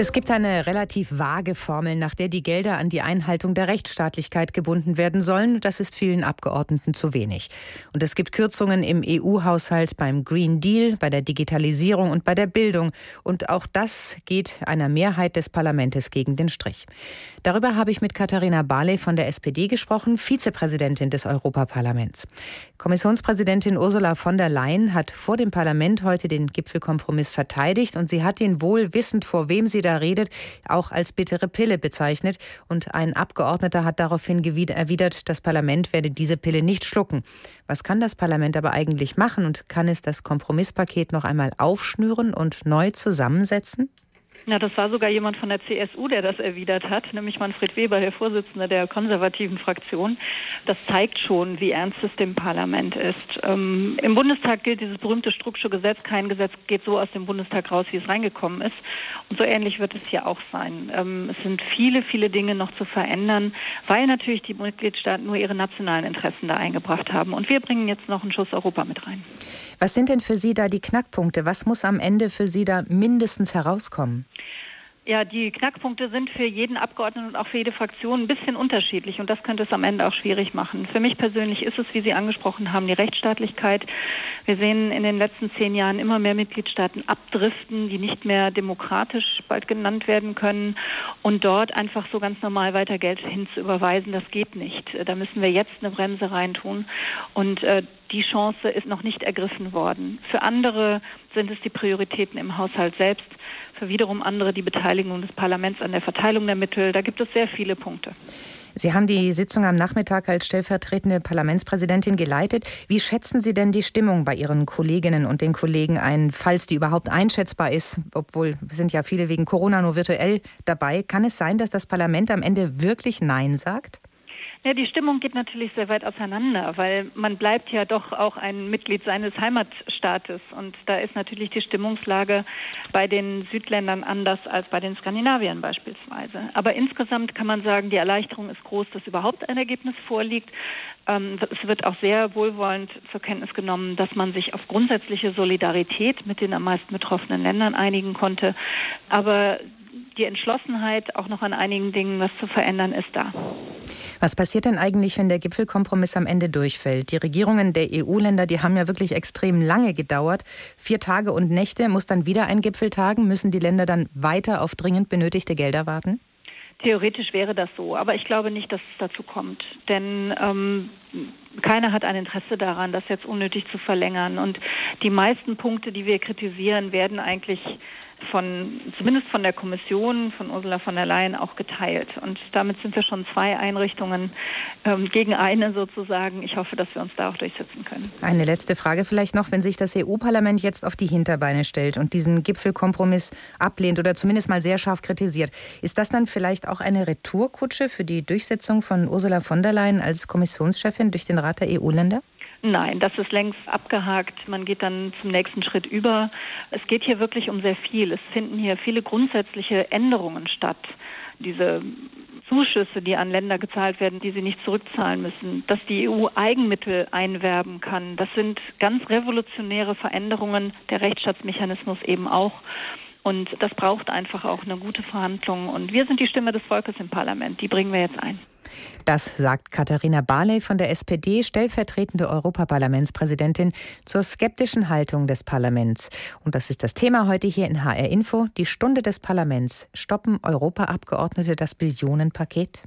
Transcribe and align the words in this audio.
Es 0.00 0.12
gibt 0.12 0.30
eine 0.30 0.66
relativ 0.66 1.18
vage 1.18 1.54
Formel, 1.54 1.94
nach 1.94 2.14
der 2.14 2.28
die 2.28 2.42
Gelder 2.42 2.78
an 2.78 2.88
die 2.88 3.02
Einhaltung 3.02 3.52
der 3.52 3.68
Rechtsstaatlichkeit 3.68 4.54
gebunden 4.54 4.96
werden 4.96 5.20
sollen. 5.20 5.60
Das 5.60 5.78
ist 5.78 5.94
vielen 5.94 6.24
Abgeordneten 6.24 6.94
zu 6.94 7.12
wenig. 7.12 7.50
Und 7.92 8.02
es 8.02 8.14
gibt 8.14 8.32
Kürzungen 8.32 8.82
im 8.82 9.02
EU-Haushalt 9.06 9.98
beim 9.98 10.24
Green 10.24 10.58
Deal, 10.62 10.96
bei 10.98 11.10
der 11.10 11.20
Digitalisierung 11.20 12.12
und 12.12 12.24
bei 12.24 12.34
der 12.34 12.46
Bildung. 12.46 12.92
Und 13.24 13.50
auch 13.50 13.66
das 13.66 14.16
geht 14.24 14.54
einer 14.64 14.88
Mehrheit 14.88 15.36
des 15.36 15.50
Parlaments 15.50 16.10
gegen 16.10 16.34
den 16.34 16.48
Strich. 16.48 16.86
Darüber 17.42 17.76
habe 17.76 17.90
ich 17.90 18.00
mit 18.00 18.14
Katharina 18.14 18.62
Barley 18.62 18.96
von 18.96 19.16
der 19.16 19.28
SPD 19.28 19.68
gesprochen, 19.68 20.16
Vizepräsidentin 20.16 21.10
des 21.10 21.26
Europaparlaments. 21.26 22.26
Kommissionspräsidentin 22.78 23.76
Ursula 23.76 24.14
von 24.14 24.38
der 24.38 24.48
Leyen 24.48 24.94
hat 24.94 25.10
vor 25.10 25.36
dem 25.36 25.50
Parlament 25.50 26.02
heute 26.02 26.28
den 26.28 26.46
Gipfelkompromiss 26.46 27.30
verteidigt 27.30 27.96
und 27.96 28.08
sie 28.08 28.22
hat 28.22 28.40
ihn 28.40 28.62
wohl 28.62 28.94
wissend, 28.94 29.26
vor 29.26 29.50
wem 29.50 29.68
sie 29.68 29.82
da 29.82 29.89
redet, 29.98 30.30
auch 30.66 30.90
als 30.90 31.12
bittere 31.12 31.48
Pille 31.48 31.78
bezeichnet. 31.78 32.38
Und 32.68 32.94
ein 32.94 33.14
Abgeordneter 33.14 33.84
hat 33.84 34.00
daraufhin 34.00 34.42
erwidert, 34.74 35.28
das 35.28 35.40
Parlament 35.40 35.92
werde 35.92 36.10
diese 36.10 36.36
Pille 36.36 36.62
nicht 36.62 36.84
schlucken. 36.84 37.22
Was 37.66 37.84
kann 37.84 38.00
das 38.00 38.14
Parlament 38.14 38.56
aber 38.56 38.72
eigentlich 38.72 39.16
machen 39.16 39.44
und 39.46 39.68
kann 39.68 39.88
es 39.88 40.02
das 40.02 40.22
Kompromisspaket 40.22 41.12
noch 41.12 41.24
einmal 41.24 41.50
aufschnüren 41.58 42.34
und 42.34 42.66
neu 42.66 42.90
zusammensetzen? 42.90 43.90
Ja, 44.46 44.58
das 44.58 44.76
war 44.76 44.88
sogar 44.88 45.10
jemand 45.10 45.36
von 45.36 45.48
der 45.48 45.60
CSU, 45.66 46.08
der 46.08 46.22
das 46.22 46.38
erwidert 46.38 46.88
hat, 46.88 47.12
nämlich 47.12 47.38
Manfred 47.38 47.76
Weber, 47.76 48.00
der 48.00 48.12
Vorsitzende 48.12 48.68
der 48.68 48.86
konservativen 48.86 49.58
Fraktion. 49.58 50.16
Das 50.66 50.76
zeigt 50.82 51.18
schon, 51.18 51.60
wie 51.60 51.70
ernst 51.70 51.98
es 52.02 52.14
dem 52.16 52.34
Parlament 52.34 52.96
ist. 52.96 53.44
Ähm, 53.44 53.96
Im 54.02 54.14
Bundestag 54.14 54.64
gilt 54.64 54.80
dieses 54.80 54.98
berühmte 54.98 55.30
Strucksche 55.30 55.68
Gesetz. 55.68 56.02
Kein 56.02 56.28
Gesetz 56.28 56.52
geht 56.66 56.84
so 56.84 56.98
aus 56.98 57.10
dem 57.12 57.26
Bundestag 57.26 57.70
raus, 57.70 57.86
wie 57.90 57.98
es 57.98 58.08
reingekommen 58.08 58.62
ist. 58.62 58.76
Und 59.28 59.38
so 59.38 59.44
ähnlich 59.44 59.78
wird 59.78 59.94
es 59.94 60.06
hier 60.06 60.26
auch 60.26 60.40
sein. 60.52 60.90
Ähm, 60.94 61.30
es 61.30 61.42
sind 61.42 61.62
viele, 61.76 62.02
viele 62.02 62.30
Dinge 62.30 62.54
noch 62.54 62.74
zu 62.76 62.84
verändern, 62.84 63.54
weil 63.86 64.06
natürlich 64.06 64.42
die 64.42 64.54
Mitgliedstaaten 64.54 65.26
nur 65.26 65.36
ihre 65.36 65.54
nationalen 65.54 66.04
Interessen 66.04 66.48
da 66.48 66.54
eingebracht 66.54 67.12
haben. 67.12 67.32
Und 67.32 67.48
wir 67.48 67.60
bringen 67.60 67.88
jetzt 67.88 68.08
noch 68.08 68.22
einen 68.22 68.32
Schuss 68.32 68.48
Europa 68.52 68.84
mit 68.84 69.06
rein. 69.06 69.22
Was 69.78 69.94
sind 69.94 70.08
denn 70.08 70.20
für 70.20 70.34
Sie 70.34 70.54
da 70.54 70.68
die 70.68 70.80
Knackpunkte? 70.80 71.44
Was 71.46 71.66
muss 71.66 71.84
am 71.84 72.00
Ende 72.00 72.30
für 72.30 72.48
Sie 72.48 72.64
da 72.64 72.82
mindestens 72.88 73.54
herauskommen? 73.54 74.26
Ja, 75.06 75.24
die 75.24 75.50
Knackpunkte 75.50 76.10
sind 76.10 76.28
für 76.28 76.44
jeden 76.44 76.76
Abgeordneten 76.76 77.30
und 77.30 77.36
auch 77.36 77.46
für 77.46 77.56
jede 77.56 77.72
Fraktion 77.72 78.20
ein 78.20 78.26
bisschen 78.26 78.54
unterschiedlich 78.54 79.18
und 79.18 79.30
das 79.30 79.42
könnte 79.42 79.62
es 79.62 79.72
am 79.72 79.82
Ende 79.82 80.06
auch 80.06 80.12
schwierig 80.12 80.52
machen. 80.52 80.86
Für 80.92 81.00
mich 81.00 81.16
persönlich 81.16 81.62
ist 81.62 81.78
es, 81.78 81.86
wie 81.94 82.02
Sie 82.02 82.12
angesprochen 82.12 82.72
haben, 82.72 82.86
die 82.86 82.92
Rechtsstaatlichkeit. 82.92 83.84
Wir 84.44 84.56
sehen 84.56 84.92
in 84.92 85.02
den 85.02 85.16
letzten 85.16 85.50
zehn 85.56 85.74
Jahren 85.74 85.98
immer 85.98 86.18
mehr 86.18 86.34
Mitgliedstaaten 86.34 87.02
abdriften, 87.08 87.88
die 87.88 87.98
nicht 87.98 88.26
mehr 88.26 88.50
demokratisch 88.50 89.40
bald 89.48 89.66
genannt 89.66 90.06
werden 90.06 90.34
können 90.34 90.76
und 91.22 91.44
dort 91.44 91.74
einfach 91.80 92.06
so 92.12 92.20
ganz 92.20 92.40
normal 92.42 92.74
weiter 92.74 92.98
Geld 92.98 93.20
hinzuüberweisen, 93.20 94.12
das 94.12 94.30
geht 94.30 94.54
nicht. 94.54 94.84
Da 95.06 95.14
müssen 95.14 95.40
wir 95.40 95.50
jetzt 95.50 95.72
eine 95.80 95.90
Bremse 95.90 96.30
reintun 96.30 96.84
und 97.32 97.62
äh, 97.62 97.82
die 98.12 98.22
Chance 98.22 98.68
ist 98.68 98.86
noch 98.86 99.02
nicht 99.02 99.22
ergriffen 99.22 99.72
worden. 99.72 100.18
Für 100.30 100.42
andere 100.42 101.00
sind 101.34 101.50
es 101.50 101.60
die 101.62 101.70
Prioritäten 101.70 102.38
im 102.38 102.58
Haushalt 102.58 102.94
selbst, 102.98 103.26
für 103.78 103.88
wiederum 103.88 104.22
andere 104.22 104.52
die 104.52 104.62
Beteiligung 104.62 105.22
des 105.22 105.32
Parlaments 105.32 105.80
an 105.80 105.92
der 105.92 106.02
Verteilung 106.02 106.46
der 106.46 106.56
Mittel. 106.56 106.92
Da 106.92 107.00
gibt 107.00 107.20
es 107.20 107.28
sehr 107.32 107.48
viele 107.48 107.76
Punkte. 107.76 108.12
Sie 108.74 108.92
haben 108.92 109.06
die 109.06 109.32
Sitzung 109.32 109.64
am 109.64 109.76
Nachmittag 109.76 110.28
als 110.28 110.46
stellvertretende 110.46 111.20
Parlamentspräsidentin 111.20 112.16
geleitet. 112.16 112.64
Wie 112.88 113.00
schätzen 113.00 113.40
Sie 113.40 113.52
denn 113.52 113.72
die 113.72 113.82
Stimmung 113.82 114.24
bei 114.24 114.34
Ihren 114.34 114.64
Kolleginnen 114.64 115.26
und 115.26 115.40
den 115.40 115.52
Kollegen 115.52 115.98
ein, 115.98 116.30
falls 116.30 116.66
die 116.66 116.76
überhaupt 116.76 117.10
einschätzbar 117.10 117.72
ist? 117.72 118.00
Obwohl 118.14 118.54
sind 118.70 118.92
ja 118.92 119.02
viele 119.02 119.28
wegen 119.28 119.44
Corona 119.44 119.82
nur 119.82 119.96
virtuell 119.96 120.40
dabei. 120.64 121.02
Kann 121.02 121.24
es 121.24 121.36
sein, 121.36 121.58
dass 121.58 121.70
das 121.70 121.86
Parlament 121.86 122.30
am 122.30 122.42
Ende 122.42 122.80
wirklich 122.80 123.20
Nein 123.20 123.58
sagt? 123.58 124.00
Ja, 124.62 124.74
die 124.74 124.84
Stimmung 124.84 125.20
geht 125.20 125.34
natürlich 125.34 125.72
sehr 125.74 125.88
weit 125.88 126.04
auseinander, 126.04 126.74
weil 126.76 127.10
man 127.14 127.38
bleibt 127.38 127.70
ja 127.70 127.86
doch 127.86 128.12
auch 128.12 128.36
ein 128.36 128.68
Mitglied 128.68 129.02
seines 129.04 129.34
Heimatstaates 129.38 130.42
und 130.54 130.76
da 130.84 130.98
ist 130.98 131.14
natürlich 131.14 131.48
die 131.48 131.62
Stimmungslage 131.62 132.44
bei 132.92 133.06
den 133.06 133.48
Südländern 133.50 134.04
anders 134.04 134.38
als 134.46 134.68
bei 134.68 134.78
den 134.78 134.96
Skandinaviern 134.96 135.62
beispielsweise. 135.62 136.50
Aber 136.52 136.74
insgesamt 136.74 137.34
kann 137.34 137.46
man 137.46 137.62
sagen, 137.62 137.88
die 137.88 137.96
Erleichterung 137.96 138.50
ist 138.50 138.62
groß, 138.64 138.86
dass 138.92 139.06
überhaupt 139.06 139.48
ein 139.48 139.56
Ergebnis 139.56 139.94
vorliegt. 140.06 140.50
Ähm, 141.06 141.38
es 141.50 141.66
wird 141.66 141.84
auch 141.84 141.96
sehr 142.02 142.34
wohlwollend 142.34 142.90
zur 143.12 143.20
Kenntnis 143.20 143.54
genommen, 143.54 143.96
dass 143.96 144.14
man 144.14 144.34
sich 144.34 144.52
auf 144.52 144.68
grundsätzliche 144.68 145.32
Solidarität 145.32 146.26
mit 146.26 146.42
den 146.42 146.52
am 146.52 146.64
meisten 146.64 146.92
betroffenen 146.92 147.42
Ländern 147.42 147.74
einigen 147.74 148.12
konnte. 148.12 148.54
Aber 149.08 149.58
die 150.16 150.24
Entschlossenheit, 150.24 151.16
auch 151.16 151.28
noch 151.28 151.42
an 151.42 151.52
einigen 151.52 151.92
Dingen 151.92 152.20
was 152.20 152.30
zu 152.40 152.46
verändern, 152.46 152.92
ist 152.92 153.08
da. 153.12 153.32
Was 154.20 154.36
passiert 154.36 154.64
denn 154.64 154.78
eigentlich, 154.78 155.18
wenn 155.18 155.28
der 155.28 155.38
Gipfelkompromiss 155.38 156.16
am 156.16 156.26
Ende 156.26 156.48
durchfällt? 156.48 157.12
Die 157.12 157.16
Regierungen 157.16 157.72
der 157.72 157.88
EU-Länder, 157.92 158.46
die 158.46 158.60
haben 158.60 158.76
ja 158.76 158.86
wirklich 158.86 159.12
extrem 159.12 159.60
lange 159.60 159.94
gedauert. 159.94 160.42
Vier 160.76 161.00
Tage 161.00 161.32
und 161.32 161.50
Nächte 161.50 161.88
muss 161.88 162.06
dann 162.06 162.26
wieder 162.26 162.46
ein 162.46 162.60
Gipfel 162.60 162.90
tagen. 162.90 163.26
Müssen 163.26 163.50
die 163.50 163.58
Länder 163.58 163.86
dann 163.86 164.08
weiter 164.14 164.62
auf 164.62 164.74
dringend 164.74 165.08
benötigte 165.08 165.54
Gelder 165.54 165.86
warten? 165.86 166.20
Theoretisch 166.82 167.32
wäre 167.34 167.54
das 167.54 167.68
so, 167.76 167.94
aber 167.94 168.14
ich 168.14 168.24
glaube 168.24 168.50
nicht, 168.50 168.72
dass 168.72 168.80
es 168.80 168.98
dazu 168.98 169.22
kommt. 169.22 169.62
Denn 169.88 170.34
ähm, 170.40 170.88
keiner 171.60 171.92
hat 171.92 172.04
ein 172.04 172.16
Interesse 172.16 172.56
daran, 172.56 172.92
das 172.92 173.04
jetzt 173.08 173.26
unnötig 173.26 173.64
zu 173.70 173.76
verlängern. 173.78 174.38
Und 174.38 174.58
die 175.02 175.10
meisten 175.10 175.56
Punkte, 175.56 175.92
die 175.92 176.06
wir 176.06 176.18
kritisieren, 176.18 176.92
werden 176.92 177.18
eigentlich 177.18 177.60
von, 178.30 178.80
zumindest 178.98 179.28
von 179.28 179.42
der 179.42 179.52
Kommission, 179.52 180.32
von 180.36 180.50
Ursula 180.50 180.78
von 180.78 180.94
der 180.94 181.06
Leyen 181.06 181.34
auch 181.34 181.56
geteilt. 181.56 182.08
Und 182.18 182.38
damit 182.52 182.80
sind 182.82 182.94
wir 182.94 183.02
schon 183.02 183.26
zwei 183.32 183.56
Einrichtungen 183.56 184.32
ähm, 184.84 185.08
gegen 185.08 185.34
eine 185.34 185.72
sozusagen. 185.72 186.42
Ich 186.42 186.56
hoffe, 186.56 186.76
dass 186.76 186.88
wir 186.94 187.02
uns 187.02 187.12
da 187.16 187.30
auch 187.30 187.36
durchsetzen 187.36 187.84
können. 187.84 188.10
Eine 188.22 188.44
letzte 188.44 188.76
Frage 188.76 189.04
vielleicht 189.04 189.34
noch, 189.34 189.50
wenn 189.52 189.62
sich 189.62 189.76
das 189.76 189.96
EU-Parlament 189.96 190.62
jetzt 190.62 190.84
auf 190.84 190.96
die 190.96 191.06
Hinterbeine 191.06 191.64
stellt 191.64 191.96
und 191.98 192.12
diesen 192.12 192.42
Gipfelkompromiss 192.42 193.32
ablehnt 193.58 193.98
oder 193.98 194.14
zumindest 194.14 194.48
mal 194.48 194.60
sehr 194.60 194.78
scharf 194.78 195.02
kritisiert, 195.02 195.50
ist 195.82 195.98
das 195.98 196.08
dann 196.08 196.26
vielleicht 196.26 196.68
auch 196.68 196.80
eine 196.80 197.06
Retourkutsche 197.06 197.88
für 197.88 198.04
die 198.04 198.24
Durchsetzung 198.24 198.82
von 198.82 199.08
Ursula 199.08 199.40
von 199.40 199.62
der 199.62 199.72
Leyen 199.72 200.00
als 200.00 200.26
Kommissionschefin 200.26 201.10
durch 201.10 201.24
den 201.24 201.38
Rat 201.38 201.60
der 201.60 201.80
EU-Länder? 201.80 202.22
Nein, 202.62 203.00
das 203.00 203.16
ist 203.16 203.32
längst 203.32 203.58
abgehakt. 203.66 204.46
Man 204.46 204.66
geht 204.66 204.82
dann 204.82 205.14
zum 205.22 205.30
nächsten 205.30 205.62
Schritt 205.62 205.86
über. 205.86 206.30
Es 206.70 206.86
geht 206.86 207.04
hier 207.04 207.18
wirklich 207.18 207.48
um 207.48 207.62
sehr 207.62 207.76
viel. 207.76 208.12
Es 208.12 208.20
finden 208.32 208.58
hier 208.58 208.76
viele 208.76 209.02
grundsätzliche 209.02 209.90
Änderungen 209.90 210.46
statt. 210.46 210.76
Diese 211.38 211.80
Zuschüsse, 212.50 213.00
die 213.00 213.16
an 213.16 213.30
Länder 213.30 213.58
gezahlt 213.58 213.98
werden, 213.98 214.20
die 214.20 214.32
sie 214.32 214.42
nicht 214.42 214.62
zurückzahlen 214.64 215.22
müssen, 215.22 215.64
dass 215.68 215.78
die 215.88 216.06
EU 216.06 216.26
Eigenmittel 216.34 217.08
einwerben 217.12 217.80
kann. 217.80 218.16
Das 218.16 218.28
sind 218.34 218.60
ganz 218.78 219.08
revolutionäre 219.08 219.94
Veränderungen, 219.94 220.74
der 220.90 221.00
Rechtsstaatsmechanismus 221.00 222.02
eben 222.02 222.28
auch. 222.28 222.52
Und 223.22 223.48
das 223.60 223.72
braucht 223.74 224.10
einfach 224.10 224.44
auch 224.44 224.64
eine 224.64 224.76
gute 224.76 225.02
Verhandlung. 225.02 225.70
Und 225.70 225.92
wir 225.92 226.04
sind 226.04 226.20
die 226.20 226.26
Stimme 226.26 226.52
des 226.52 226.62
Volkes 226.62 226.96
im 226.98 227.08
Parlament. 227.08 227.60
Die 227.62 227.68
bringen 227.68 227.92
wir 227.92 228.00
jetzt 228.00 228.18
ein. 228.22 228.38
Das 229.04 229.36
sagt 229.36 229.70
Katharina 229.70 230.20
Barley 230.20 230.60
von 230.60 230.78
der 230.78 230.90
SPD, 230.90 231.42
stellvertretende 231.42 232.28
Europaparlamentspräsidentin, 232.28 233.72
zur 234.04 234.22
skeptischen 234.22 234.88
Haltung 234.88 235.26
des 235.26 235.44
Parlaments. 235.44 236.10
Und 236.44 236.54
das 236.54 236.70
ist 236.70 236.82
das 236.82 236.94
Thema 236.94 237.26
heute 237.26 237.48
hier 237.48 237.66
in 237.66 237.84
HR 237.84 238.08
Info. 238.08 238.46
Die 238.56 238.66
Stunde 238.66 239.02
des 239.02 239.18
Parlaments. 239.18 239.88
Stoppen 239.94 240.38
Europaabgeordnete 240.42 241.56
das 241.56 241.74
Billionenpaket? 241.74 242.84